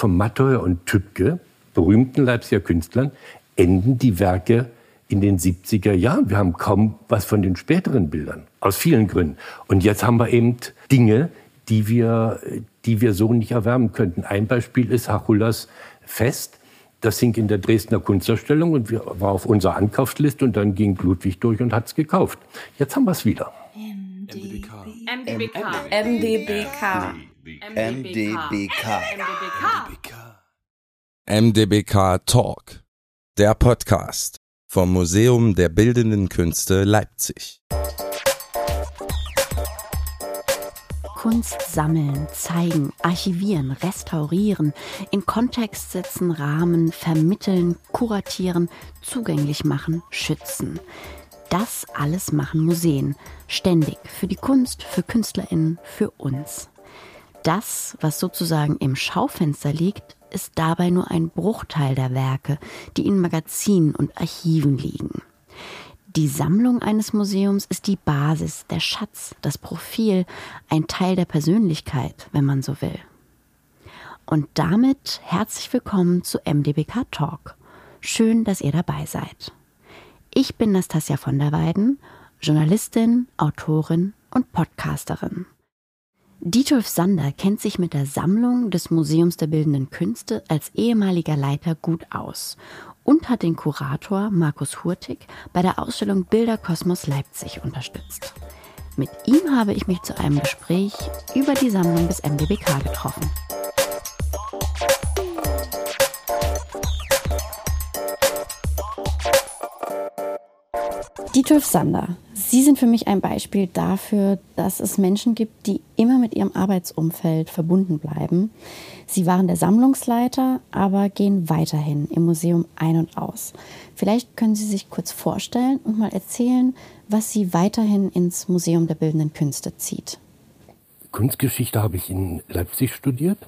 [0.00, 1.38] von Matteuer und Tübke,
[1.74, 3.10] berühmten Leipziger Künstlern,
[3.56, 4.70] enden die Werke
[5.08, 6.30] in den 70er Jahren.
[6.30, 9.36] Wir haben kaum was von den späteren Bildern, aus vielen Gründen.
[9.68, 10.56] Und jetzt haben wir eben
[10.90, 11.28] Dinge,
[11.68, 12.40] die wir,
[12.86, 14.24] die wir so nicht erwärmen könnten.
[14.24, 15.68] Ein Beispiel ist Hachullas
[16.00, 16.58] Fest.
[17.02, 21.40] Das hing in der Dresdner Kunstausstellung und war auf unserer Ankaufsliste und dann ging Ludwig
[21.40, 22.38] durch und hat es gekauft.
[22.78, 23.52] Jetzt haben wir es wieder.
[23.74, 24.70] MDBK.
[25.06, 25.56] MDBK.
[25.90, 27.29] MDBK.
[27.58, 28.86] MDBK.
[31.26, 32.84] MDBK Talk.
[33.38, 34.36] Der Podcast
[34.68, 37.60] vom Museum der Bildenden Künste Leipzig.
[41.16, 44.72] Kunst sammeln, zeigen, archivieren, restaurieren,
[45.10, 48.68] in Kontext setzen, rahmen, vermitteln, kuratieren,
[49.02, 50.78] zugänglich machen, schützen.
[51.48, 53.16] Das alles machen Museen.
[53.48, 53.98] Ständig.
[54.04, 56.70] Für die Kunst, für KünstlerInnen, für uns.
[57.42, 62.58] Das, was sozusagen im Schaufenster liegt, ist dabei nur ein Bruchteil der Werke,
[62.96, 65.22] die in Magazinen und Archiven liegen.
[66.16, 70.26] Die Sammlung eines Museums ist die Basis, der Schatz, das Profil,
[70.68, 72.98] ein Teil der Persönlichkeit, wenn man so will.
[74.26, 77.56] Und damit herzlich willkommen zu MDBK Talk.
[78.00, 79.52] Schön, dass ihr dabei seid.
[80.34, 81.98] Ich bin Nastasia von der Weiden,
[82.40, 85.46] Journalistin, Autorin und Podcasterin.
[86.42, 91.74] Dietolf Sander kennt sich mit der Sammlung des Museums der Bildenden Künste als ehemaliger Leiter
[91.74, 92.56] gut aus
[93.04, 98.32] und hat den Kurator Markus Hurtig bei der Ausstellung Bilderkosmos Leipzig unterstützt.
[98.96, 100.94] Mit ihm habe ich mich zu einem Gespräch
[101.34, 103.30] über die Sammlung des MDBK getroffen.
[111.34, 112.16] Dietolf Sander,
[112.50, 116.50] Sie sind für mich ein Beispiel dafür, dass es Menschen gibt, die immer mit ihrem
[116.52, 118.50] Arbeitsumfeld verbunden bleiben.
[119.06, 123.52] Sie waren der Sammlungsleiter, aber gehen weiterhin im Museum ein und aus.
[123.94, 126.74] Vielleicht können Sie sich kurz vorstellen und mal erzählen,
[127.06, 130.18] was Sie weiterhin ins Museum der Bildenden Künste zieht.
[131.12, 133.38] Kunstgeschichte habe ich in Leipzig studiert.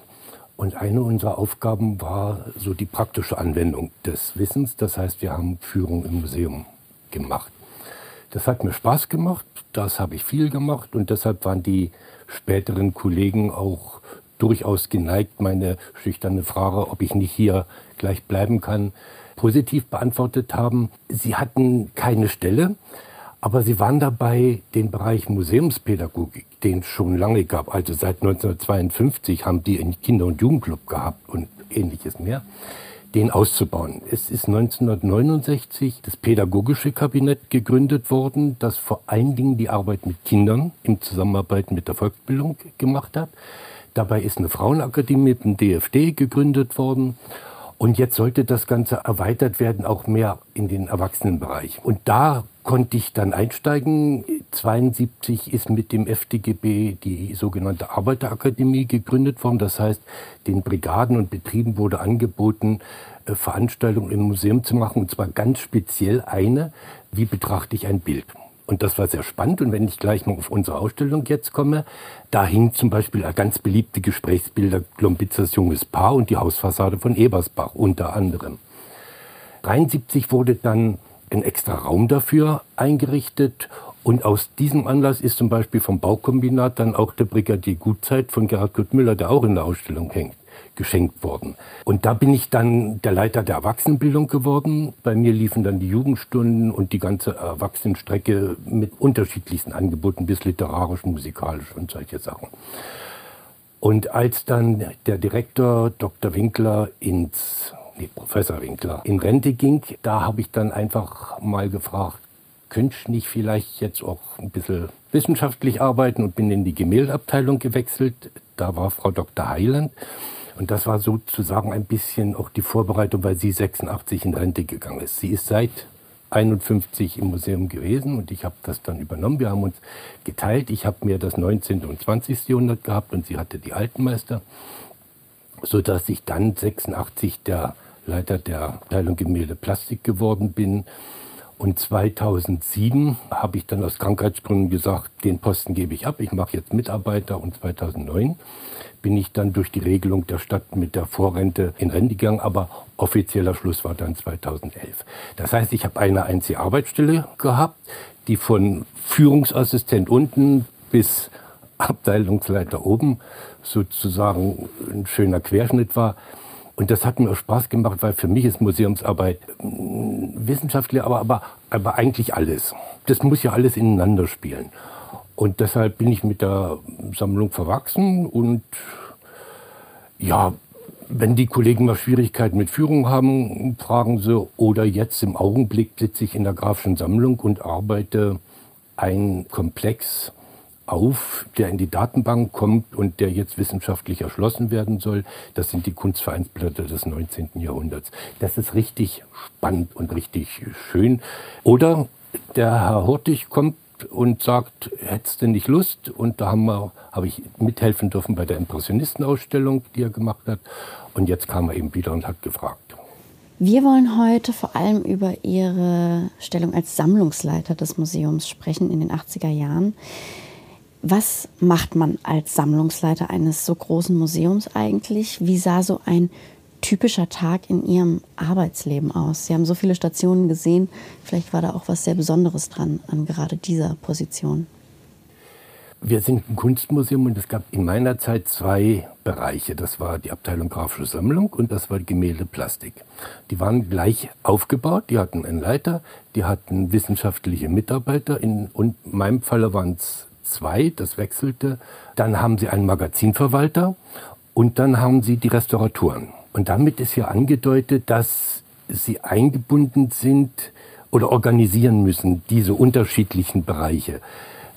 [0.55, 4.77] Und eine unserer Aufgaben war so die praktische Anwendung des Wissens.
[4.77, 6.65] Das heißt, wir haben Führung im Museum
[7.11, 7.51] gemacht.
[8.33, 11.91] Das hat mir Spaß gemacht, das habe ich viel gemacht und deshalb waren die
[12.25, 14.01] späteren Kollegen auch
[14.39, 17.67] durchaus geneigt, meine schüchterne Frage, ob ich nicht hier
[17.99, 18.91] gleich bleiben kann,
[19.35, 20.89] positiv beantwortet haben.
[21.09, 22.73] Sie hatten keine Stelle,
[23.39, 29.45] aber sie waren dabei, den Bereich Museumspädagogik, den es schon lange gab, also seit 1952
[29.45, 32.41] haben die einen Kinder- und Jugendclub gehabt und ähnliches mehr
[33.15, 34.01] den auszubauen.
[34.09, 40.23] Es ist 1969 das pädagogische Kabinett gegründet worden, das vor allen Dingen die Arbeit mit
[40.25, 43.29] Kindern im Zusammenarbeit mit der Volksbildung gemacht hat.
[43.93, 47.15] Dabei ist eine Frauenakademie mit dem DFD gegründet worden.
[47.77, 51.81] Und jetzt sollte das Ganze erweitert werden, auch mehr in den Erwachsenenbereich.
[51.83, 54.23] Und da konnte ich dann einsteigen.
[54.53, 59.59] 72 ist mit dem FDGB die sogenannte Arbeiterakademie gegründet worden.
[59.59, 60.01] Das heißt,
[60.47, 62.79] den Brigaden und Betrieben wurde angeboten,
[63.25, 65.03] äh, Veranstaltungen im Museum zu machen.
[65.03, 66.71] Und zwar ganz speziell eine,
[67.11, 68.25] wie betrachte ich ein Bild.
[68.65, 69.61] Und das war sehr spannend.
[69.61, 71.85] Und wenn ich gleich mal auf unsere Ausstellung jetzt komme,
[72.31, 77.75] da hing zum Beispiel ganz beliebte Gesprächsbilder Glombitzers junges Paar und die Hausfassade von Ebersbach
[77.75, 78.59] unter anderem.
[79.63, 80.97] 73 wurde dann
[81.29, 83.69] ein extra Raum dafür eingerichtet.
[84.03, 88.47] Und aus diesem Anlass ist zum Beispiel vom Baukombinat dann auch der Brigadier Gutzeit von
[88.47, 90.35] Gerhard Kurt Müller, der auch in der Ausstellung hängt,
[90.75, 91.55] geschenkt worden.
[91.85, 94.93] Und da bin ich dann der Leiter der Erwachsenenbildung geworden.
[95.03, 101.05] Bei mir liefen dann die Jugendstunden und die ganze Erwachsenenstrecke mit unterschiedlichsten Angeboten bis literarisch,
[101.05, 102.49] musikalisch und solche Sachen.
[103.79, 106.33] Und als dann der Direktor Dr.
[106.35, 112.19] Winkler ins nee, Professor Winkler, in Rente ging, da habe ich dann einfach mal gefragt,
[112.73, 118.31] könnte ich vielleicht jetzt auch ein bisschen wissenschaftlich arbeiten und bin in die Gemäldabteilung gewechselt.
[118.57, 119.47] Da war Frau Dr.
[119.47, 119.91] Heiland.
[120.57, 125.01] Und das war sozusagen ein bisschen auch die Vorbereitung, weil sie 86 in Rente gegangen
[125.01, 125.19] ist.
[125.19, 125.69] Sie ist seit
[126.31, 129.39] 51 im Museum gewesen und ich habe das dann übernommen.
[129.39, 129.75] Wir haben uns
[130.23, 130.71] geteilt.
[130.71, 131.85] Ich habe mir das 19.
[131.85, 132.47] und 20.
[132.47, 134.41] Jahrhundert gehabt und sie hatte die Altenmeister,
[135.61, 137.75] sodass ich dann 86 der
[138.07, 140.85] Leiter der Abteilung Gemälde Plastik geworden bin.
[141.57, 146.57] Und 2007 habe ich dann aus Krankheitsgründen gesagt, den Posten gebe ich ab, ich mache
[146.57, 147.41] jetzt Mitarbeiter.
[147.41, 148.35] Und 2009
[149.01, 152.69] bin ich dann durch die Regelung der Stadt mit der Vorrente in Rente gegangen, aber
[152.97, 155.05] offizieller Schluss war dann 2011.
[155.35, 157.77] Das heißt, ich habe eine einzige Arbeitsstelle gehabt,
[158.27, 161.29] die von Führungsassistent unten bis
[161.77, 163.19] Abteilungsleiter oben
[163.61, 166.15] sozusagen ein schöner Querschnitt war.
[166.75, 171.19] Und das hat mir auch Spaß gemacht, weil für mich ist Museumsarbeit mm, wissenschaftlich, aber,
[171.19, 172.73] aber, aber eigentlich alles.
[173.05, 174.69] Das muss ja alles ineinander spielen.
[175.35, 176.77] Und deshalb bin ich mit der
[177.15, 178.63] Sammlung verwachsen und
[180.19, 180.53] ja,
[181.09, 184.47] wenn die Kollegen mal Schwierigkeiten mit Führung haben, fragen sie.
[184.57, 188.39] Oder jetzt im Augenblick sitze ich in der Grafischen Sammlung und arbeite
[188.95, 190.31] ein Komplex
[190.85, 195.23] auf, der in die Datenbank kommt und der jetzt wissenschaftlich erschlossen werden soll.
[195.53, 197.49] Das sind die Kunstvereinsblätter des 19.
[197.55, 198.11] Jahrhunderts.
[198.39, 201.21] Das ist richtig spannend und richtig schön.
[201.63, 202.07] Oder
[202.55, 203.75] der Herr Hurtig kommt
[204.09, 206.09] und sagt, hättest du nicht Lust?
[206.09, 210.59] Und da haben wir, habe ich mithelfen dürfen bei der Impressionistenausstellung, die er gemacht hat.
[211.13, 212.95] Und jetzt kam er eben wieder und hat gefragt.
[213.59, 219.11] Wir wollen heute vor allem über Ihre Stellung als Sammlungsleiter des Museums sprechen in den
[219.11, 219.93] 80er Jahren.
[221.05, 225.45] Was macht man als Sammlungsleiter eines so großen Museums eigentlich?
[225.45, 226.29] Wie sah so ein
[226.79, 229.45] typischer Tag in Ihrem Arbeitsleben aus?
[229.45, 230.87] Sie haben so viele Stationen gesehen.
[231.25, 234.65] Vielleicht war da auch was sehr Besonderes dran an gerade dieser Position.
[235.99, 239.75] Wir sind ein Kunstmuseum und es gab in meiner Zeit zwei Bereiche.
[239.75, 242.93] Das war die Abteilung Grafische Sammlung und das war Gemälde Plastik.
[243.51, 246.01] Die waren gleich aufgebaut, die hatten einen Leiter,
[246.35, 248.41] die hatten wissenschaftliche Mitarbeiter.
[248.41, 251.79] In, und in meinem Falle waren es zwei, das wechselte.
[252.15, 253.95] Dann haben sie einen Magazinverwalter
[254.53, 256.29] und dann haben sie die Restauratoren.
[256.53, 260.51] Und damit ist ja angedeutet, dass sie eingebunden sind
[261.09, 264.19] oder organisieren müssen, diese unterschiedlichen Bereiche.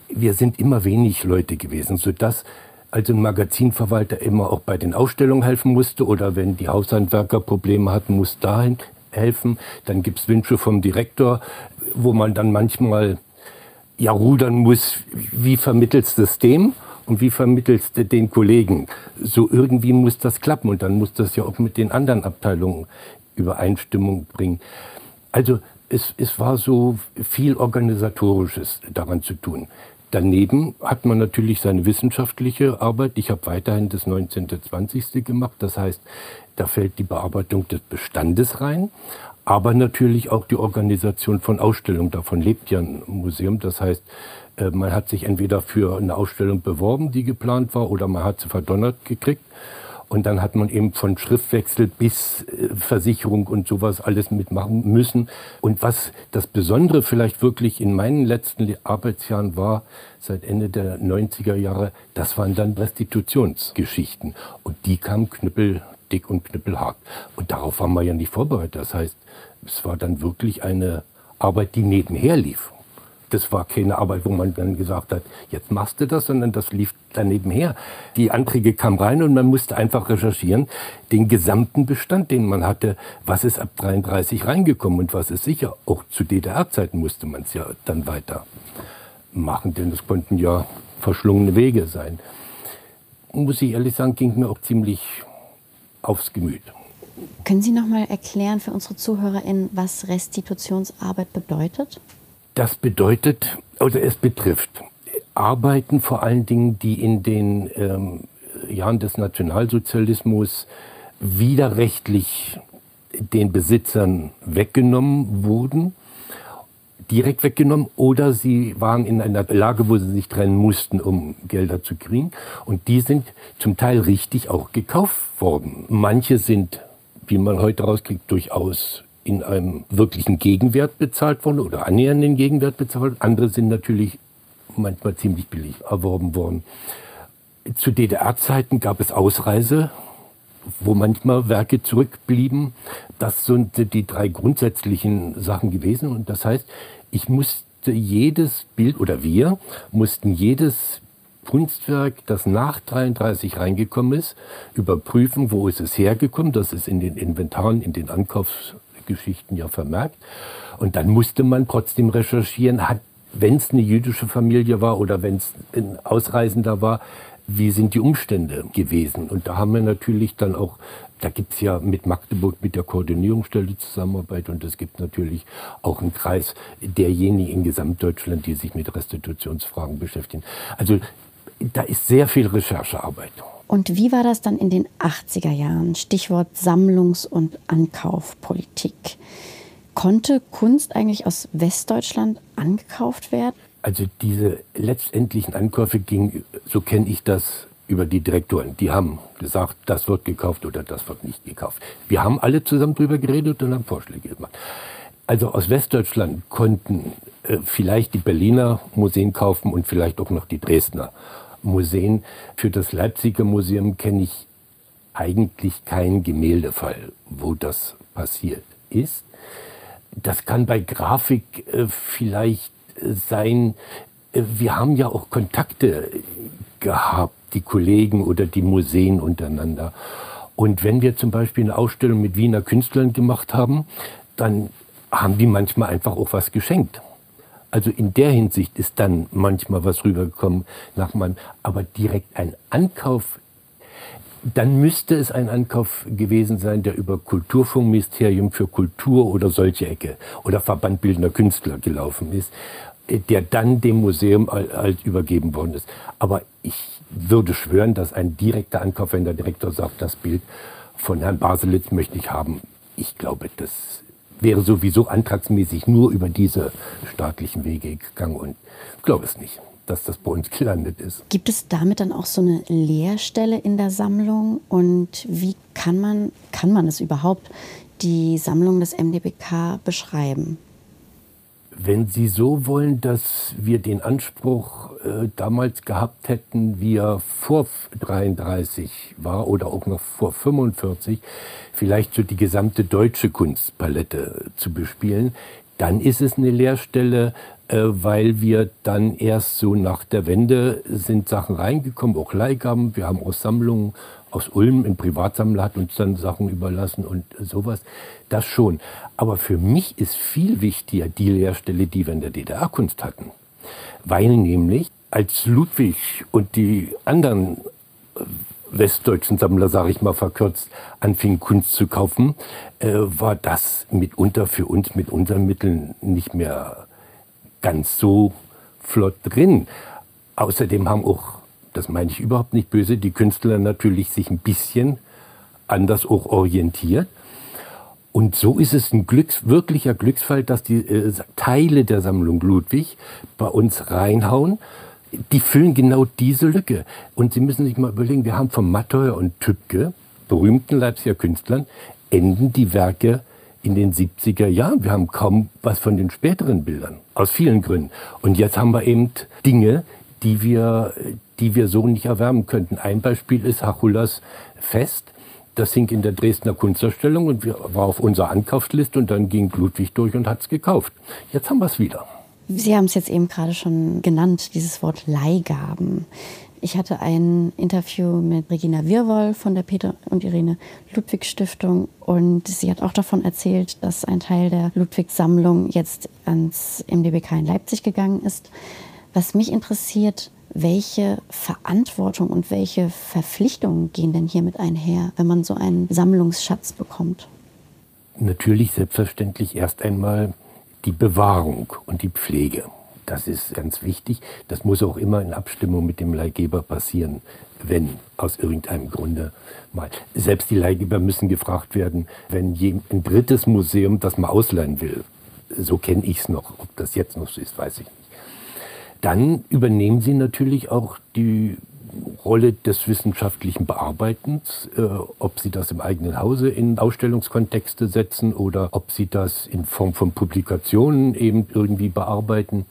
[0.08, 2.44] Wir sind immer wenig Leute gewesen, sodass
[2.90, 7.90] also ein Magazinverwalter immer auch bei den Ausstellungen helfen musste oder wenn die Haushandwerker Probleme
[7.90, 8.78] hatten, muss dahin
[9.10, 9.58] helfen.
[9.84, 11.40] Dann gibt's Wünsche vom Direktor,
[11.94, 13.18] wo man dann manchmal
[13.98, 16.74] ja rudern muss, wie vermittelst du das dem?
[17.06, 18.88] und wie vermittelst du den Kollegen?
[19.22, 22.86] So irgendwie muss das klappen und dann muss das ja auch mit den anderen Abteilungen
[23.36, 24.60] Übereinstimmung bringen.
[25.32, 29.68] Also es, es war so viel Organisatorisches daran zu tun.
[30.10, 33.12] Daneben hat man natürlich seine wissenschaftliche Arbeit.
[33.16, 34.48] Ich habe weiterhin das 19.
[34.62, 35.24] 20.
[35.24, 35.54] gemacht.
[35.58, 36.00] Das heißt,
[36.56, 38.90] da fällt die Bearbeitung des Bestandes rein,
[39.46, 42.10] aber natürlich auch die Organisation von Ausstellungen.
[42.10, 43.60] Davon lebt ja ein Museum.
[43.60, 44.02] Das heißt,
[44.56, 48.40] äh, man hat sich entweder für eine Ausstellung beworben, die geplant war, oder man hat
[48.40, 49.42] sie verdonnert gekriegt.
[50.08, 55.28] Und dann hat man eben von Schriftwechsel bis äh, Versicherung und sowas alles mitmachen müssen.
[55.60, 59.84] Und was das Besondere vielleicht wirklich in meinen letzten Arbeitsjahren war,
[60.18, 64.34] seit Ende der 90er Jahre, das waren dann Restitutionsgeschichten.
[64.64, 65.30] Und die kamen
[66.08, 66.96] knüppeldick und knüppelhart.
[67.36, 68.76] Und darauf waren wir ja nicht vorbereitet.
[68.76, 69.16] Das heißt,
[69.64, 71.02] es war dann wirklich eine
[71.38, 72.72] Arbeit, die nebenher lief
[73.30, 76.72] das war keine Arbeit, wo man dann gesagt hat, jetzt machst du das, sondern das
[76.72, 77.74] lief daneben her.
[78.16, 80.68] Die Anträge kamen rein und man musste einfach recherchieren,
[81.10, 85.74] den gesamten Bestand, den man hatte, was ist ab 33 reingekommen und was ist sicher.
[85.86, 88.46] Auch zu DDR-Zeiten musste man es ja dann weiter
[89.32, 90.66] machen, denn es konnten ja
[91.00, 92.20] verschlungene Wege sein.
[93.32, 95.02] Muss ich ehrlich sagen, ging mir auch ziemlich
[96.08, 96.62] aufs Gemüt.
[97.44, 102.00] Können Sie noch mal erklären für unsere ZuhörerInnen, was Restitutionsarbeit bedeutet?
[102.54, 104.70] Das bedeutet, oder es betrifft
[105.34, 108.24] Arbeiten vor allen Dingen, die in den ähm,
[108.68, 110.66] Jahren des Nationalsozialismus
[111.20, 112.58] widerrechtlich
[113.18, 115.94] den Besitzern weggenommen wurden,
[117.10, 121.82] direkt weggenommen, oder sie waren in einer Lage, wo sie sich trennen mussten, um Gelder
[121.82, 122.32] zu kriegen.
[122.64, 123.26] Und die sind
[123.58, 125.84] zum Teil richtig auch gekauft worden.
[125.88, 126.80] Manche sind,
[127.26, 133.02] wie man heute rauskriegt, durchaus in einem wirklichen Gegenwert bezahlt worden oder annähernden Gegenwert bezahlt
[133.02, 133.16] worden.
[133.18, 134.18] Andere sind natürlich
[134.76, 136.62] manchmal ziemlich billig erworben worden.
[137.74, 139.90] Zu DDR-Zeiten gab es Ausreise,
[140.80, 142.72] wo manchmal Werke zurückblieben.
[143.18, 146.08] Das sind die drei grundsätzlichen Sachen gewesen.
[146.08, 146.66] Und das heißt,
[147.10, 149.58] ich musste jedes Bild oder wir
[149.92, 151.00] mussten jedes
[151.46, 154.36] Kunstwerk, das nach 33 reingekommen ist,
[154.74, 156.52] überprüfen, wo ist es hergekommen.
[156.52, 158.74] Das ist in den Inventaren, in den Ankaufs
[159.06, 160.16] Geschichten ja vermerkt.
[160.78, 162.82] Und dann musste man trotzdem recherchieren,
[163.32, 167.00] wenn es eine jüdische Familie war oder wenn es ein Ausreisender war,
[167.46, 169.28] wie sind die Umstände gewesen?
[169.28, 170.78] Und da haben wir natürlich dann auch,
[171.20, 175.46] da gibt es ja mit Magdeburg, mit der Koordinierungsstelle Zusammenarbeit und es gibt natürlich
[175.82, 180.42] auch einen Kreis derjenigen in Gesamtdeutschland, die sich mit Restitutionsfragen beschäftigen.
[180.76, 181.00] Also
[181.72, 183.32] da ist sehr viel Recherchearbeit.
[183.66, 185.94] Und wie war das dann in den 80er Jahren?
[185.94, 188.94] Stichwort Sammlungs- und Ankaufpolitik.
[189.94, 193.56] Konnte Kunst eigentlich aus Westdeutschland angekauft werden?
[193.82, 198.76] Also diese letztendlichen Ankäufe gingen, so kenne ich das, über die Direktoren.
[198.78, 201.82] Die haben gesagt, das wird gekauft oder das wird nicht gekauft.
[202.08, 204.56] Wir haben alle zusammen drüber geredet und haben Vorschläge gemacht.
[205.26, 207.12] Also aus Westdeutschland konnten
[207.42, 211.12] äh, vielleicht die Berliner Museen kaufen und vielleicht auch noch die Dresdner
[211.62, 212.24] Museen.
[212.56, 214.46] Für das Leipziger Museum kenne ich
[215.14, 219.24] eigentlich keinen Gemäldefall, wo das passiert ist.
[220.12, 223.74] Das kann bei Grafik äh, vielleicht äh, sein.
[224.36, 226.10] Äh, wir haben ja auch Kontakte
[226.80, 229.92] gehabt, die Kollegen oder die Museen untereinander.
[230.54, 233.86] Und wenn wir zum Beispiel eine Ausstellung mit Wiener Künstlern gemacht haben,
[234.36, 234.70] dann
[235.10, 237.00] haben die manchmal einfach auch was geschenkt.
[237.70, 240.64] Also in der Hinsicht ist dann manchmal was rübergekommen
[240.94, 243.38] nach meinem, aber direkt ein Ankauf,
[244.54, 250.16] dann müsste es ein Ankauf gewesen sein, der über Kulturfondsministerium für Kultur oder solche Ecke
[250.44, 252.52] oder Verband Bildender Künstler gelaufen ist,
[253.08, 255.88] der dann dem Museum halt übergeben worden ist.
[256.18, 256.74] Aber ich
[257.10, 260.42] würde schwören, dass ein direkter Ankauf, wenn der Direktor sagt, das Bild
[260.96, 262.60] von Herrn Baselitz möchte ich haben,
[262.96, 263.70] ich glaube, das
[264.40, 266.72] wäre sowieso antragsmäßig nur über diese
[267.12, 268.56] staatlichen Wege gegangen und
[268.96, 271.22] ich glaube es nicht, dass das bei uns gelandet ist.
[271.28, 276.32] Gibt es damit dann auch so eine Leerstelle in der Sammlung und wie kann man,
[276.52, 277.50] kann man es überhaupt,
[278.02, 280.58] die Sammlung des MDBK beschreiben?
[281.78, 287.66] Wenn Sie so wollen, dass wir den Anspruch äh, damals gehabt hätten, wie er vor
[288.00, 291.20] 33 war oder auch noch vor 45,
[291.72, 295.34] vielleicht so die gesamte deutsche Kunstpalette zu bespielen,
[295.76, 297.34] dann ist es eine Leerstelle,
[297.68, 302.96] weil wir dann erst so nach der Wende sind Sachen reingekommen, auch Leihgaben.
[302.96, 303.94] Wir haben auch Sammlungen
[304.30, 307.80] aus Ulm, ein Privatsammler hat uns dann Sachen überlassen und sowas.
[308.28, 308.80] Das schon.
[309.16, 313.30] Aber für mich ist viel wichtiger die Lehrstelle, die wir in der DDR-Kunst hatten.
[314.04, 315.96] Weil nämlich als Ludwig
[316.30, 317.58] und die anderen
[318.16, 318.20] äh,
[318.70, 320.68] westdeutschen Sammler, sage ich mal verkürzt,
[321.00, 322.34] anfingen Kunst zu kaufen,
[322.78, 326.85] äh, war das mitunter für uns mit unseren Mitteln nicht mehr
[327.66, 328.32] ganz so
[328.80, 329.66] flott drin.
[330.36, 331.36] Außerdem haben auch
[331.72, 334.98] das meine ich überhaupt nicht böse, die Künstler natürlich sich ein bisschen
[335.66, 337.08] anders auch orientiert.
[338.12, 342.96] Und so ist es ein Glücks, wirklicher Glücksfall, dass die äh, Teile der Sammlung Ludwig
[343.36, 344.58] bei uns reinhauen.
[345.32, 346.86] Die füllen genau diese Lücke.
[347.16, 349.92] Und Sie müssen sich mal überlegen, wir haben von Matteuer und Tübke,
[350.28, 351.66] berühmten Leipziger Künstlern,
[352.10, 353.22] enden die Werke
[353.66, 354.84] in den 70er Jahren.
[354.84, 356.98] Wir haben kaum was von den späteren Bildern.
[357.14, 357.90] Aus vielen Gründen.
[358.22, 359.10] Und jetzt haben wir eben
[359.44, 359.82] Dinge,
[360.22, 360.94] die wir,
[361.40, 362.78] die wir so nicht erwärmen könnten.
[362.78, 364.22] Ein Beispiel ist Hachullas
[364.60, 365.12] Fest.
[365.56, 369.92] Das hing in der Dresdner Kunstausstellung und war auf unserer Ankaufsliste und dann ging Ludwig
[369.94, 370.92] durch und hat es gekauft.
[371.32, 372.06] Jetzt haben wir es wieder.
[372.48, 376.06] Sie haben es jetzt eben gerade schon genannt, dieses Wort Leihgaben.
[376.60, 380.56] Ich hatte ein Interview mit Regina Wirwoll von der Peter und Irene
[380.94, 386.08] Ludwig Stiftung und sie hat auch davon erzählt, dass ein Teil der Ludwig Sammlung jetzt
[386.24, 388.50] ans MDBK in Leipzig gegangen ist.
[389.12, 395.54] Was mich interessiert, welche Verantwortung und welche Verpflichtungen gehen denn hiermit einher, wenn man so
[395.54, 397.28] einen Sammlungsschatz bekommt?
[398.18, 400.32] Natürlich selbstverständlich erst einmal
[400.86, 402.64] die Bewahrung und die Pflege.
[403.06, 404.20] Das ist ganz wichtig.
[404.48, 407.22] Das muss auch immer in Abstimmung mit dem Leihgeber passieren,
[407.62, 409.32] wenn aus irgendeinem Grunde
[409.72, 409.90] mal.
[410.14, 412.54] Selbst die Leihgeber müssen gefragt werden, wenn
[412.90, 415.04] ein drittes Museum das mal ausleihen will.
[415.56, 416.58] So kenne ich es noch.
[416.58, 417.96] Ob das jetzt noch so ist, weiß ich nicht.
[419.00, 421.58] Dann übernehmen Sie natürlich auch die
[422.24, 424.82] Rolle des wissenschaftlichen Bearbeitens, äh,
[425.18, 429.94] ob Sie das im eigenen Hause in Ausstellungskontexte setzen oder ob Sie das in Form
[429.94, 432.66] von Publikationen eben irgendwie bearbeiten.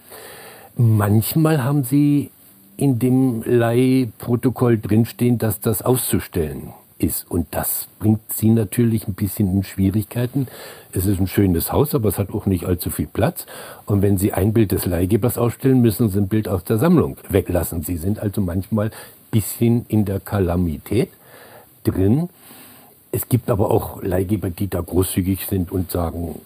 [0.77, 2.32] Manchmal haben Sie
[2.77, 7.29] in dem Leihprotokoll drinstehen, dass das auszustellen ist.
[7.29, 10.48] Und das bringt sie natürlich ein bisschen in Schwierigkeiten.
[10.91, 13.46] Es ist ein schönes Haus, aber es hat auch nicht allzu viel Platz.
[13.86, 17.17] Und wenn Sie ein Bild des Leihgebers ausstellen, müssen Sie ein Bild aus der Sammlung
[17.29, 17.84] weglassen.
[17.84, 18.91] Sie sind also manchmal
[19.36, 21.10] bisschen in der Kalamität
[21.84, 22.30] drin.
[23.12, 26.39] Es gibt aber auch Leihgeber, die da großzügig sind und sagen,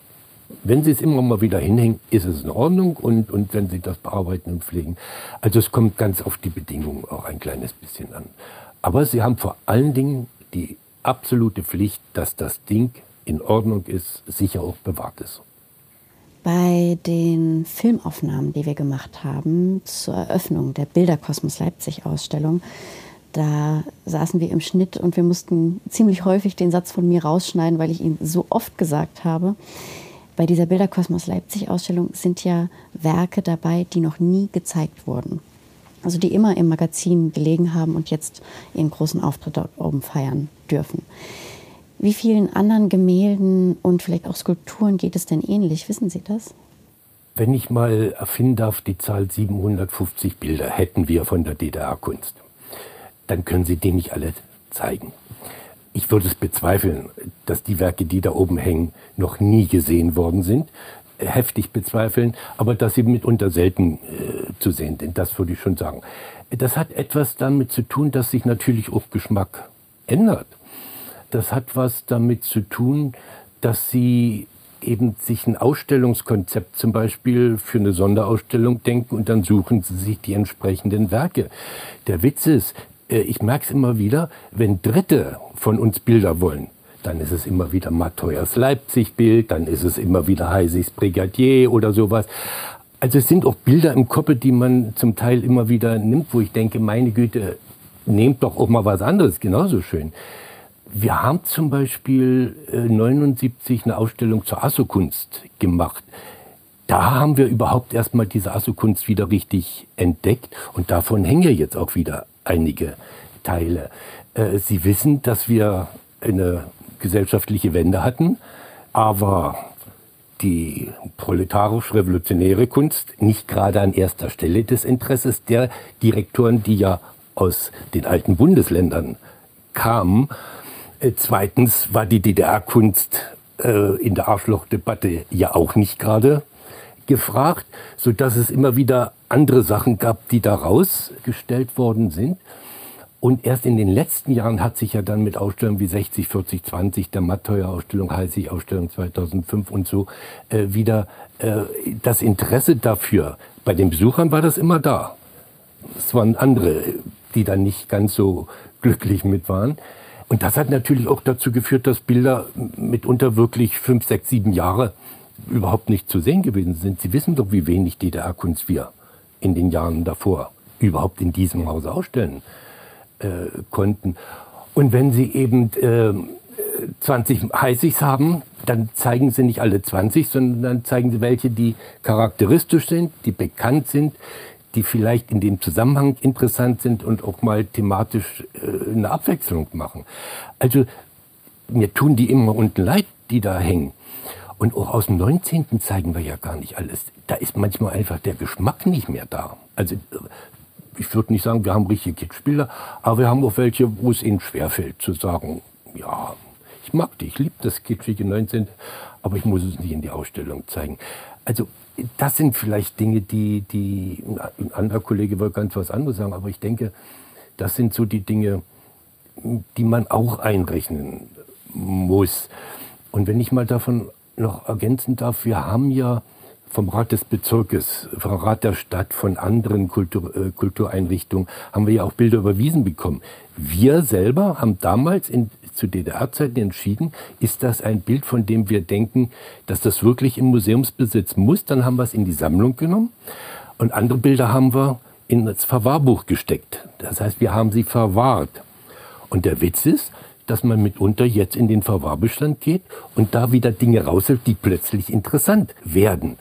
[0.63, 3.79] wenn Sie es immer mal wieder hinhängen, ist es in Ordnung und, und wenn Sie
[3.79, 4.98] das bearbeiten und pflegen.
[5.41, 8.25] Also es kommt ganz auf die Bedingungen auch ein kleines bisschen an.
[8.81, 12.91] Aber Sie haben vor allen Dingen die absolute Pflicht, dass das Ding
[13.25, 15.43] in Ordnung ist, sicher auch bewahrt ist.
[16.51, 22.62] Bei den Filmaufnahmen, die wir gemacht haben zur Eröffnung der Bilderkosmos Leipzig Ausstellung,
[23.34, 27.77] da saßen wir im Schnitt und wir mussten ziemlich häufig den Satz von mir rausschneiden,
[27.77, 29.56] weil ich ihn so oft gesagt habe.
[30.38, 35.41] bei dieser Bilderkosmos Leipzig Ausstellung sind ja Werke dabei, die noch nie gezeigt wurden.
[36.01, 38.41] Also die immer im Magazin gelegen haben und jetzt
[38.74, 41.03] ihren großen Auftritt dort oben feiern dürfen.
[42.01, 45.89] Wie vielen anderen Gemälden und vielleicht auch Skulpturen geht es denn ähnlich?
[45.89, 46.53] Wissen Sie das?
[47.36, 52.36] Wenn ich mal erfinden darf, die Zahl 750 Bilder hätten wir von der DDR-Kunst,
[53.27, 54.34] dann können Sie die nicht alle
[54.72, 55.12] zeigen.
[55.91, 57.10] Ich würde es bezweifeln,
[57.46, 60.70] dass die Werke, die da oben hängen, noch nie gesehen worden sind.
[61.18, 65.75] Heftig bezweifeln, aber dass sie mitunter selten äh, zu sehen sind, das würde ich schon
[65.75, 66.01] sagen.
[66.50, 69.70] Das hat etwas damit zu tun, dass sich natürlich auch Geschmack
[70.08, 70.48] ändert.
[71.31, 73.13] Das hat was damit zu tun,
[73.62, 74.48] dass sie
[74.81, 80.21] eben sich ein Ausstellungskonzept zum Beispiel für eine Sonderausstellung denken und dann suchen sie sich
[80.21, 81.50] die entsprechenden Werke.
[82.07, 82.74] Der Witz ist,
[83.09, 86.67] äh, ich merke es immer wieder, wenn Dritte von uns Bilder wollen,
[87.03, 91.93] dann ist es immer wieder Matthäus Leipzig-Bild, dann ist es immer wieder Heisigs Brigadier oder
[91.93, 92.25] sowas.
[93.00, 96.41] Also es sind auch Bilder im Kopf, die man zum Teil immer wieder nimmt, wo
[96.41, 97.57] ich denke, meine Güte,
[98.05, 100.12] nehmt doch auch mal was anderes, genauso schön.
[100.91, 106.03] Wir haben zum Beispiel äh, 79 eine Ausstellung zur Assokunst gemacht.
[106.88, 111.77] Da haben wir überhaupt erstmal diese Assokunst wieder richtig entdeckt und davon hängen ja jetzt
[111.77, 112.96] auch wieder einige
[113.43, 113.91] Teile.
[114.34, 115.88] Äh, Sie wissen, dass wir
[116.22, 116.65] eine
[116.98, 118.38] gesellschaftliche Wende hatten,
[118.91, 119.58] aber
[120.41, 125.69] die proletarisch-revolutionäre Kunst nicht gerade an erster Stelle des Interesses der
[126.01, 127.00] Direktoren, die ja
[127.36, 129.17] aus den alten Bundesländern
[129.74, 130.29] kamen.
[131.00, 133.22] Äh, zweitens war die DDR-Kunst
[133.63, 136.41] äh, in der Arschlochdebatte ja auch nicht gerade
[137.06, 137.65] gefragt,
[137.98, 142.38] so dass es immer wieder andere Sachen gab, die da rausgestellt worden sind.
[143.22, 146.63] Und erst in den letzten Jahren hat sich ja dann mit Ausstellungen wie 60, 40,
[146.63, 150.08] 20, der Mattheuer-Ausstellung, Heisig-Ausstellung 2005 und so,
[150.50, 151.08] äh, wieder
[151.39, 151.63] äh,
[152.01, 153.38] das Interesse dafür.
[153.65, 155.15] Bei den Besuchern war das immer da.
[155.98, 156.82] Es waren andere,
[157.36, 158.48] die dann nicht ganz so
[158.82, 159.77] glücklich mit waren.
[160.29, 162.45] Und das hat natürlich auch dazu geführt, dass Bilder
[162.77, 164.93] mitunter wirklich fünf, sechs, sieben Jahre
[165.50, 167.01] überhaupt nicht zu sehen gewesen sind.
[167.01, 168.92] Sie wissen doch, wie wenig DDR-Kunst wir
[169.42, 172.42] in den Jahren davor überhaupt in diesem Haus ausstellen
[173.20, 174.15] äh, konnten.
[174.75, 176.13] Und wenn Sie eben äh,
[177.01, 181.75] 20 Heißigs haben, dann zeigen Sie nicht alle 20, sondern dann zeigen Sie welche, die
[182.03, 184.15] charakteristisch sind, die bekannt sind,
[184.75, 190.05] die vielleicht in dem Zusammenhang interessant sind und auch mal thematisch äh, eine Abwechslung machen.
[190.60, 190.86] Also
[191.68, 193.94] mir tun die immer unten leid, die da hängen.
[194.58, 195.79] Und auch aus dem 19.
[195.79, 197.05] zeigen wir ja gar nicht alles.
[197.27, 199.55] Da ist manchmal einfach der Geschmack nicht mehr da.
[199.75, 199.96] Also
[200.98, 202.70] ich würde nicht sagen, wir haben richtige Kitschbilder,
[203.01, 205.62] aber wir haben auch welche, wo es ihnen schwerfällt zu sagen,
[205.96, 206.36] ja,
[206.84, 208.68] ich mag die, ich liebe das kitschige 19.,
[209.22, 210.98] aber ich muss es nicht in die Ausstellung zeigen.
[211.46, 211.68] Also
[212.18, 214.24] das sind vielleicht Dinge, die, die
[214.57, 216.92] ein anderer Kollege wollte ganz was anderes sagen, aber ich denke,
[217.57, 218.62] das sind so die Dinge,
[219.77, 221.27] die man auch einrechnen
[221.74, 222.50] muss.
[223.12, 226.22] Und wenn ich mal davon noch ergänzen darf, wir haben ja
[226.70, 231.96] vom Rat des Bezirkes, vom Rat der Stadt, von anderen Kultur, äh, Kultureinrichtungen haben wir
[231.96, 233.22] ja auch Bilder überwiesen bekommen.
[233.57, 238.82] Wir selber haben damals in, zu DDR-Zeiten entschieden, ist das ein Bild, von dem wir
[238.82, 239.32] denken,
[239.66, 241.66] dass das wirklich im Museumsbesitz muss.
[241.66, 243.12] Dann haben wir es in die Sammlung genommen.
[243.77, 246.88] Und andere Bilder haben wir in das Verwahrbuch gesteckt.
[246.98, 248.50] Das heißt, wir haben sie verwahrt.
[249.29, 250.12] Und der Witz ist,
[250.48, 252.82] dass man mitunter jetzt in den Verwahrbestand geht
[253.16, 256.38] und da wieder Dinge raushält, die plötzlich interessant werden.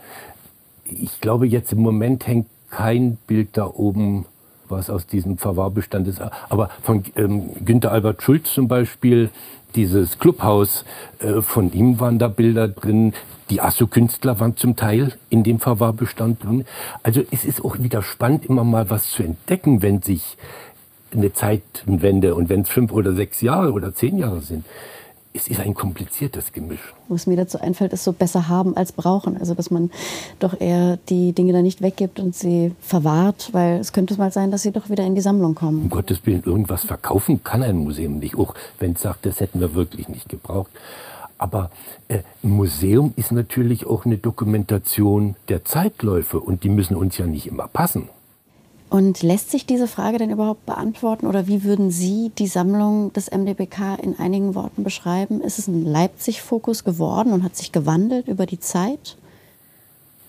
[0.85, 4.25] Ich glaube, jetzt im Moment hängt kein Bild da oben,
[4.71, 6.21] was aus diesem Verwahrbestand ist.
[6.49, 9.31] Aber von ähm, Günter Albert Schulz zum Beispiel,
[9.75, 10.85] dieses Clubhaus,
[11.19, 13.13] äh, von ihm waren da Bilder drin.
[13.51, 16.65] Die Asso-Künstler waren zum Teil in dem Verwahrbestand drin.
[17.03, 20.37] Also es ist auch wieder spannend, immer mal was zu entdecken, wenn sich
[21.13, 24.65] eine Zeitwende und wenn es fünf oder sechs Jahre oder zehn Jahre sind,
[25.35, 26.95] es ist ein kompliziertes Gemisch.
[27.09, 29.37] Was mir dazu einfällt, ist so besser haben als brauchen.
[29.37, 29.91] Also dass man
[30.39, 34.51] doch eher die Dinge da nicht weggibt und sie verwahrt, weil es könnte mal sein,
[34.51, 35.83] dass sie doch wieder in die Sammlung kommen.
[35.83, 39.61] Um Gottes Willen, irgendwas verkaufen kann ein Museum nicht, auch wenn es sagt, das hätten
[39.61, 40.71] wir wirklich nicht gebraucht.
[41.37, 41.71] Aber
[42.09, 47.27] äh, ein Museum ist natürlich auch eine Dokumentation der Zeitläufe und die müssen uns ja
[47.27, 48.09] nicht immer passen.
[48.91, 53.31] Und lässt sich diese Frage denn überhaupt beantworten oder wie würden Sie die Sammlung des
[53.31, 55.43] MDBK in einigen Worten beschreiben?
[55.43, 59.17] Ist es ein Leipzig-Fokus geworden und hat sich gewandelt über die Zeit?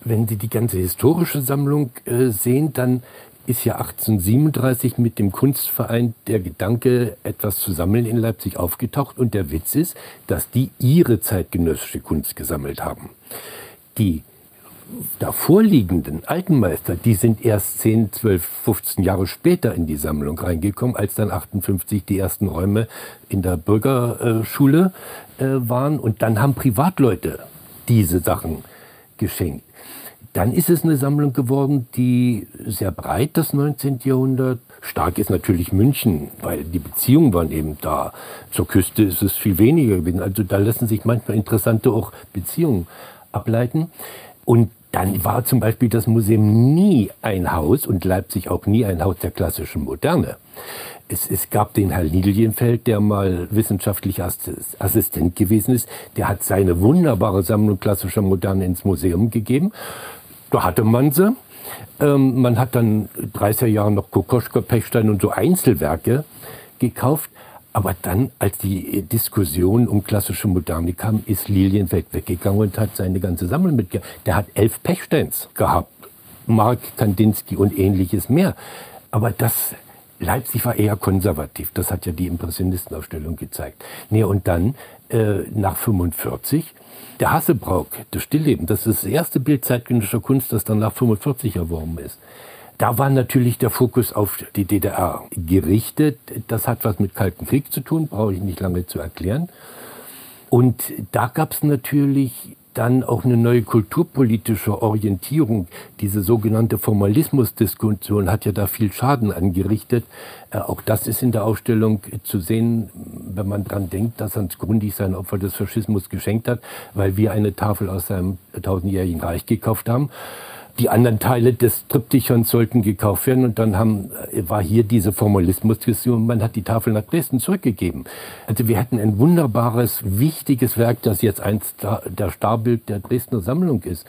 [0.02, 3.02] Wenn Sie die ganze historische Sammlung äh, sehen, dann
[3.46, 9.18] ist ja 1837 mit dem Kunstverein der Gedanke, etwas zu sammeln in Leipzig aufgetaucht.
[9.18, 9.96] Und der Witz ist,
[10.26, 13.10] dass die ihre zeitgenössische Kunst gesammelt haben.
[13.98, 14.22] Die
[15.18, 20.96] davorliegenden alten Meister, die sind erst 10, 12, 15 Jahre später in die Sammlung reingekommen,
[20.96, 22.88] als dann 58 die ersten Räume
[23.28, 24.92] in der Bürgerschule
[25.38, 25.98] äh, waren.
[25.98, 27.40] Und dann haben Privatleute
[27.88, 28.64] diese Sachen
[29.18, 29.64] geschenkt.
[30.32, 34.00] Dann ist es eine Sammlung geworden, die sehr breit das 19.
[34.04, 34.60] Jahrhundert.
[34.80, 38.12] Stark ist natürlich München, weil die Beziehungen waren eben da.
[38.52, 40.22] Zur Küste ist es viel weniger gewesen.
[40.22, 42.86] Also da lassen sich manchmal interessante auch Beziehungen
[43.32, 43.90] ableiten.
[44.44, 49.02] Und dann war zum Beispiel das Museum nie ein Haus und Leipzig auch nie ein
[49.04, 50.36] Haus der klassischen Moderne.
[51.08, 54.28] Es, es gab den Herrn Lilienfeld, der mal wissenschaftlicher
[54.78, 55.88] Assistent gewesen ist.
[56.16, 59.72] Der hat seine wunderbare Sammlung klassischer Moderne ins Museum gegeben.
[60.50, 61.34] Da hatte man sie.
[62.00, 66.24] Ähm, man hat dann 30er Jahre noch Kokoschka, Pechstein und so Einzelwerke
[66.78, 67.30] gekauft.
[67.72, 73.20] Aber dann, als die Diskussion um klassische Moderne kam, ist Lilienfeld weggegangen und hat seine
[73.20, 74.10] ganze Sammlung mitgebracht.
[74.26, 75.92] Der hat elf Pechsteins gehabt.
[76.46, 78.56] Mark Kandinsky und ähnliches mehr.
[79.12, 79.74] Aber das,
[80.18, 81.70] Leipzig war eher konservativ.
[81.72, 83.84] Das hat ja die Impressionistenausstellung gezeigt.
[84.10, 84.74] Nee, und dann,
[85.08, 86.74] äh, nach 45,
[87.20, 91.56] der Hassebrauk, das Stillleben, das ist das erste Bild zeitgenössischer Kunst, das dann nach 45
[91.56, 92.18] erworben ist.
[92.80, 96.18] Da war natürlich der Fokus auf die DDR gerichtet.
[96.48, 99.50] Das hat was mit Kalten Krieg zu tun, brauche ich nicht lange zu erklären.
[100.48, 105.68] Und da gab es natürlich dann auch eine neue kulturpolitische Orientierung.
[106.00, 110.06] Diese sogenannte Formalismusdiskussion hat ja da viel Schaden angerichtet.
[110.50, 114.56] Äh, auch das ist in der Ausstellung zu sehen, wenn man dran denkt, dass Hans
[114.56, 116.60] Grundig sein Opfer des Faschismus geschenkt hat,
[116.94, 120.08] weil wir eine Tafel aus seinem tausendjährigen Reich gekauft haben
[120.78, 125.12] die anderen Teile des Triptychons sollten gekauft werden und dann haben, äh, war hier diese
[125.12, 128.04] Formalismusdiskussion, man hat die Tafel nach Dresden zurückgegeben.
[128.46, 131.74] Also wir hatten ein wunderbares, wichtiges Werk, das jetzt eins
[132.06, 134.06] der Starbild der Dresdner Sammlung ist.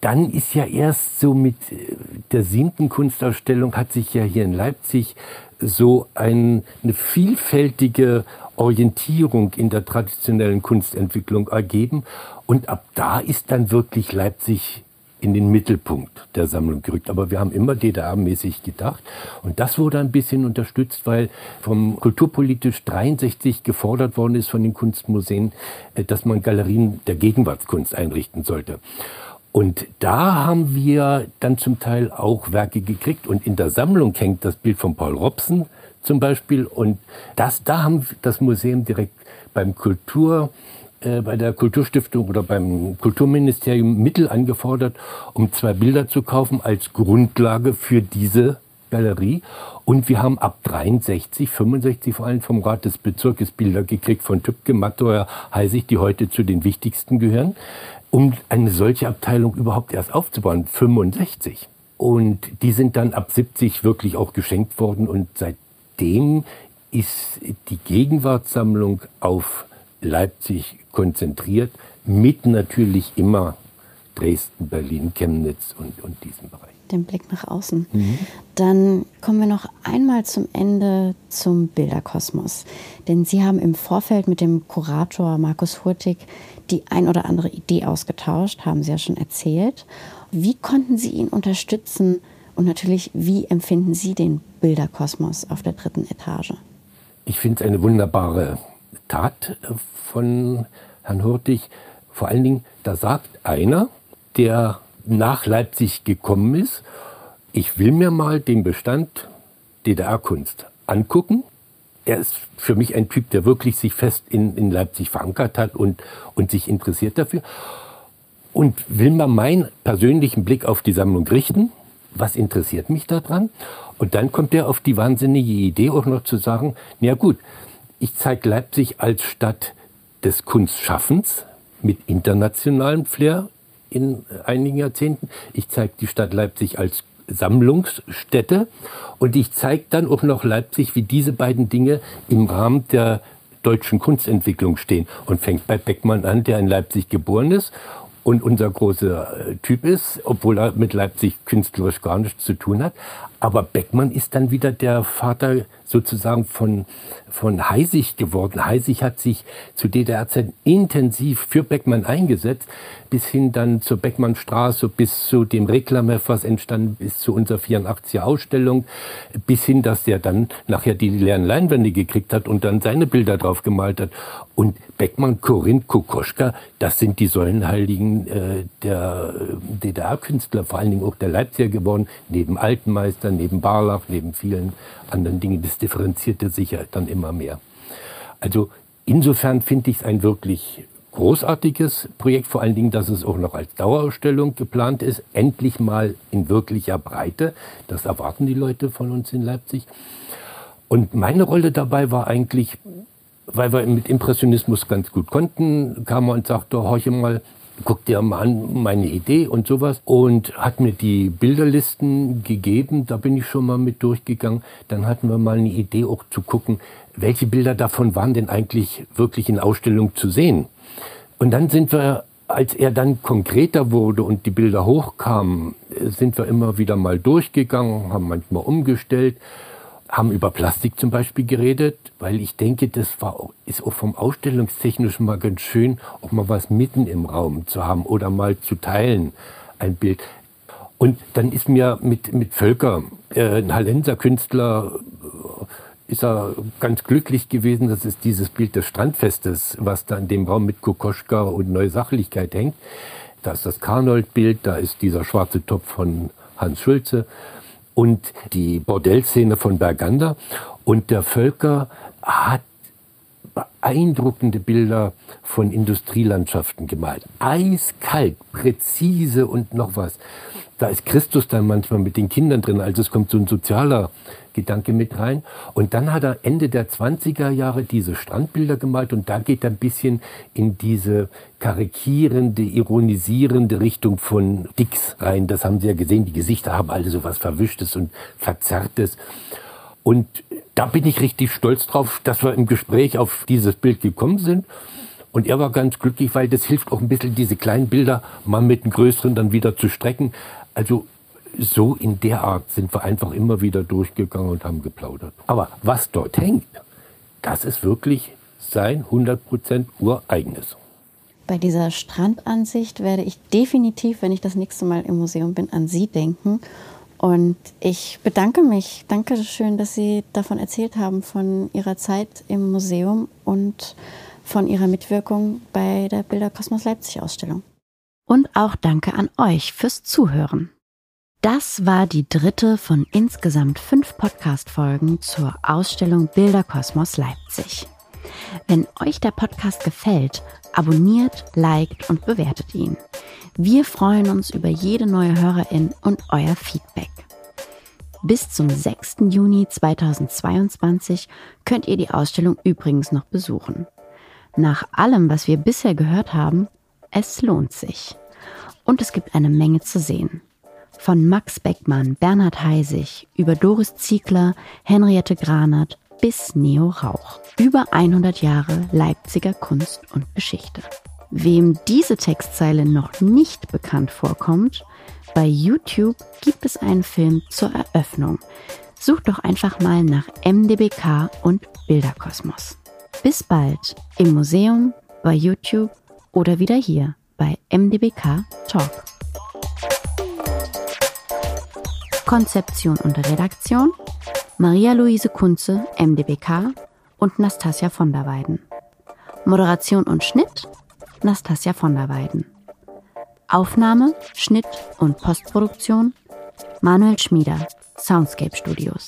[0.00, 1.96] Dann ist ja erst so mit äh,
[2.32, 5.16] der siebten Kunstausstellung hat sich ja hier in Leipzig
[5.60, 8.24] so ein, eine vielfältige
[8.56, 12.04] Orientierung in der traditionellen Kunstentwicklung ergeben.
[12.46, 14.84] Und ab da ist dann wirklich Leipzig
[15.20, 17.10] in den Mittelpunkt der Sammlung gerückt.
[17.10, 19.02] Aber wir haben immer DDR-mäßig gedacht.
[19.42, 21.28] Und das wurde ein bisschen unterstützt, weil
[21.60, 25.52] vom Kulturpolitisch 63 gefordert worden ist von den Kunstmuseen,
[25.94, 28.78] äh, dass man Galerien der Gegenwartskunst einrichten sollte.
[29.50, 33.26] Und da haben wir dann zum Teil auch Werke gekriegt.
[33.26, 35.66] Und in der Sammlung hängt das Bild von Paul Robson
[36.02, 36.64] zum Beispiel.
[36.64, 36.98] Und
[37.34, 39.14] das, da haben das Museum direkt
[39.54, 40.50] beim Kultur
[41.00, 44.96] äh, bei der Kulturstiftung oder beim Kulturministerium Mittel angefordert,
[45.32, 48.56] um zwei Bilder zu kaufen als Grundlage für diese
[48.90, 49.42] Galerie.
[49.84, 54.42] Und wir haben ab 63, 65 vor allem vom Rat des Bezirkes Bilder gekriegt von
[54.42, 57.54] Tübke, Matteuer, Heisig, die heute zu den wichtigsten gehören,
[58.10, 60.66] um eine solche Abteilung überhaupt erst aufzubauen.
[60.66, 61.68] 65.
[61.96, 66.44] Und die sind dann ab 70 wirklich auch geschenkt worden und seitdem
[66.90, 69.66] ist die Gegenwartssammlung auf
[70.00, 71.70] Leipzig konzentriert,
[72.06, 73.56] mit natürlich immer
[74.16, 76.74] Dresden, Berlin, Chemnitz und, und diesem Bereich.
[76.90, 77.86] Den Blick nach außen.
[77.92, 78.18] Mhm.
[78.56, 82.64] Dann kommen wir noch einmal zum Ende zum Bilderkosmos.
[83.06, 86.18] Denn Sie haben im Vorfeld mit dem Kurator Markus Hurtig
[86.68, 89.86] die ein oder andere Idee ausgetauscht, haben Sie ja schon erzählt.
[90.32, 92.20] Wie konnten Sie ihn unterstützen
[92.56, 96.54] und natürlich, wie empfinden Sie den Bilderkosmos auf der dritten Etage?
[97.24, 98.58] Ich finde es eine wunderbare
[99.06, 99.56] Tat
[100.10, 100.66] von
[101.08, 101.68] Herrn Hurtig.
[102.12, 103.88] Vor allen Dingen, da sagt einer,
[104.36, 106.82] der nach Leipzig gekommen ist,
[107.52, 109.28] ich will mir mal den Bestand
[109.86, 111.44] DDR-Kunst angucken.
[112.04, 115.74] Er ist für mich ein Typ, der wirklich sich fest in, in Leipzig verankert hat
[115.74, 116.02] und,
[116.34, 117.42] und sich interessiert dafür.
[118.52, 121.72] Und will mal meinen persönlichen Blick auf die Sammlung richten.
[122.14, 123.50] Was interessiert mich daran?
[123.98, 127.38] Und dann kommt er auf die wahnsinnige Idee auch noch zu sagen, na gut,
[127.98, 129.74] ich zeige Leipzig als Stadt
[130.24, 131.44] des Kunstschaffens
[131.82, 133.48] mit internationalem Flair
[133.90, 135.28] in einigen Jahrzehnten.
[135.52, 138.68] Ich zeige die Stadt Leipzig als Sammlungsstätte
[139.18, 143.20] und ich zeige dann auch noch Leipzig, wie diese beiden Dinge im Rahmen der
[143.62, 147.72] deutschen Kunstentwicklung stehen und fängt bei Beckmann an, der in Leipzig geboren ist
[148.22, 152.82] und unser großer äh, Typ ist, obwohl er mit Leipzig künstlerisch gar nichts zu tun
[152.82, 152.92] hat.
[153.40, 156.84] Aber Beckmann ist dann wieder der Vater sozusagen von,
[157.30, 158.64] von Heisig geworden.
[158.64, 162.68] Heisig hat sich zu DDR-Zeiten intensiv für Beckmann eingesetzt,
[163.10, 168.20] bis hin dann zur Beckmannstraße, bis zu dem Reklamheft, was entstanden bis zu unserer 84er
[168.20, 168.84] Ausstellung,
[169.46, 173.38] bis hin, dass der dann nachher die leeren Leinwände gekriegt hat und dann seine Bilder
[173.38, 174.10] drauf gemalt hat.
[174.54, 179.32] Und Beckmann, Korinth, Kokoschka, das sind die Säulenheiligen äh, der
[179.82, 184.72] DDR-Künstler, vor allen Dingen auch der Leipziger geworden, neben Altenmeister, neben Barlach, neben vielen
[185.10, 185.62] anderen Dingen.
[185.62, 187.60] Das differenzierte sich ja dann immer mehr.
[188.40, 188.70] Also
[189.04, 193.54] insofern finde ich es ein wirklich großartiges Projekt, vor allen Dingen, dass es auch noch
[193.54, 197.54] als Dauerausstellung geplant ist, endlich mal in wirklicher Breite.
[197.88, 199.86] Das erwarten die Leute von uns in Leipzig.
[200.86, 202.78] Und meine Rolle dabei war eigentlich,
[203.46, 207.42] weil wir mit Impressionismus ganz gut konnten, kam er und sagte, horche mal,
[207.84, 213.16] guck dir mal an meine Idee und sowas und hat mir die Bilderlisten gegeben, da
[213.16, 214.62] bin ich schon mal mit durchgegangen.
[214.88, 216.80] Dann hatten wir mal eine Idee auch zu gucken,
[217.16, 220.66] welche Bilder davon waren denn eigentlich wirklich in Ausstellung zu sehen.
[221.38, 226.46] Und dann sind wir, als er dann konkreter wurde und die Bilder hochkamen, sind wir
[226.46, 229.36] immer wieder mal durchgegangen, haben manchmal umgestellt
[230.08, 235.26] haben über Plastik zum Beispiel geredet, weil ich denke, das war, ist auch vom Ausstellungstechnischen
[235.26, 239.32] mal ganz schön, auch mal was mitten im Raum zu haben oder mal zu teilen,
[239.78, 240.20] ein Bild.
[240.96, 247.04] Und dann ist mir mit, mit Völker, äh, ein Hallenser Künstler, äh, ist er ganz
[247.04, 251.42] glücklich gewesen, das ist dieses Bild des Strandfestes, was da in dem Raum mit Kokoschka
[251.42, 252.74] und Neue Sachlichkeit hängt.
[253.42, 257.26] Da ist das Karnold-Bild, da ist dieser schwarze Topf von Hans Schulze
[257.98, 260.36] und die Bordellszene von Bergander.
[260.84, 261.88] Und der Völker
[262.22, 262.60] hat
[263.58, 267.24] beeindruckende Bilder von Industrielandschaften gemalt.
[267.38, 270.18] Eiskalt, präzise und noch was
[270.78, 272.80] da ist Christus dann manchmal mit den Kindern drin.
[272.80, 274.10] Also es kommt so ein sozialer
[274.52, 275.42] Gedanke mit rein.
[275.74, 279.70] Und dann hat er Ende der 20er Jahre diese Strandbilder gemalt und da geht er
[279.70, 280.22] ein bisschen
[280.54, 285.48] in diese karikierende, ironisierende Richtung von Dix rein.
[285.48, 286.24] Das haben Sie ja gesehen.
[286.24, 289.16] Die Gesichter haben alle so was Verwischtes und Verzerrtes.
[290.08, 290.26] Und
[290.74, 294.64] da bin ich richtig stolz drauf, dass wir im Gespräch auf dieses Bild gekommen sind.
[295.32, 298.62] Und er war ganz glücklich, weil das hilft auch ein bisschen, diese kleinen Bilder mal
[298.62, 300.32] mit den größeren dann wieder zu strecken.
[300.72, 301.06] Also
[301.58, 305.34] so in der Art sind wir einfach immer wieder durchgegangen und haben geplaudert.
[305.46, 306.64] Aber was dort hängt,
[307.42, 310.78] das ist wirklich sein 100% ureigenes.
[311.46, 315.86] Bei dieser Strandansicht werde ich definitiv, wenn ich das nächste Mal im Museum bin, an
[315.86, 316.60] Sie denken.
[317.18, 319.04] Und ich bedanke mich.
[319.08, 323.96] Danke schön, dass Sie davon erzählt haben, von Ihrer Zeit im Museum und
[324.44, 327.62] von Ihrer Mitwirkung bei der Bilderkosmos Leipzig Ausstellung.
[328.26, 330.70] Und auch danke an euch fürs Zuhören.
[331.40, 337.86] Das war die dritte von insgesamt fünf Podcast-Folgen zur Ausstellung Bilderkosmos Leipzig.
[338.66, 342.96] Wenn euch der Podcast gefällt, abonniert, liked und bewertet ihn.
[343.56, 347.10] Wir freuen uns über jede neue Hörerin und euer Feedback.
[348.22, 349.16] Bis zum 6.
[349.30, 351.28] Juni 2022
[351.64, 353.86] könnt ihr die Ausstellung übrigens noch besuchen.
[354.56, 356.68] Nach allem, was wir bisher gehört haben,
[357.10, 358.16] es lohnt sich.
[358.84, 360.40] Und es gibt eine Menge zu sehen.
[360.98, 367.40] Von Max Beckmann, Bernhard Heisig, über Doris Ziegler, Henriette Granert bis Neo Rauch.
[367.58, 370.82] Über 100 Jahre Leipziger Kunst und Geschichte.
[371.30, 374.84] Wem diese Textzeile noch nicht bekannt vorkommt,
[375.34, 378.38] bei YouTube gibt es einen Film zur Eröffnung.
[378.98, 382.78] Sucht doch einfach mal nach MDBK und Bilderkosmos.
[383.22, 385.90] Bis bald im Museum, bei YouTube
[386.32, 389.04] oder wieder hier bei MDBK Talk.
[392.26, 393.92] Konzeption und Redaktion
[394.60, 396.74] Maria-Luise Kunze, MDBK
[397.16, 398.58] und Nastasia von der Weiden.
[399.44, 400.66] Moderation und Schnitt
[401.22, 402.44] Nastasia von der Weiden.
[403.46, 404.66] Aufnahme, Schnitt
[404.98, 406.12] und Postproduktion
[406.80, 409.06] Manuel Schmieder, Soundscape Studios.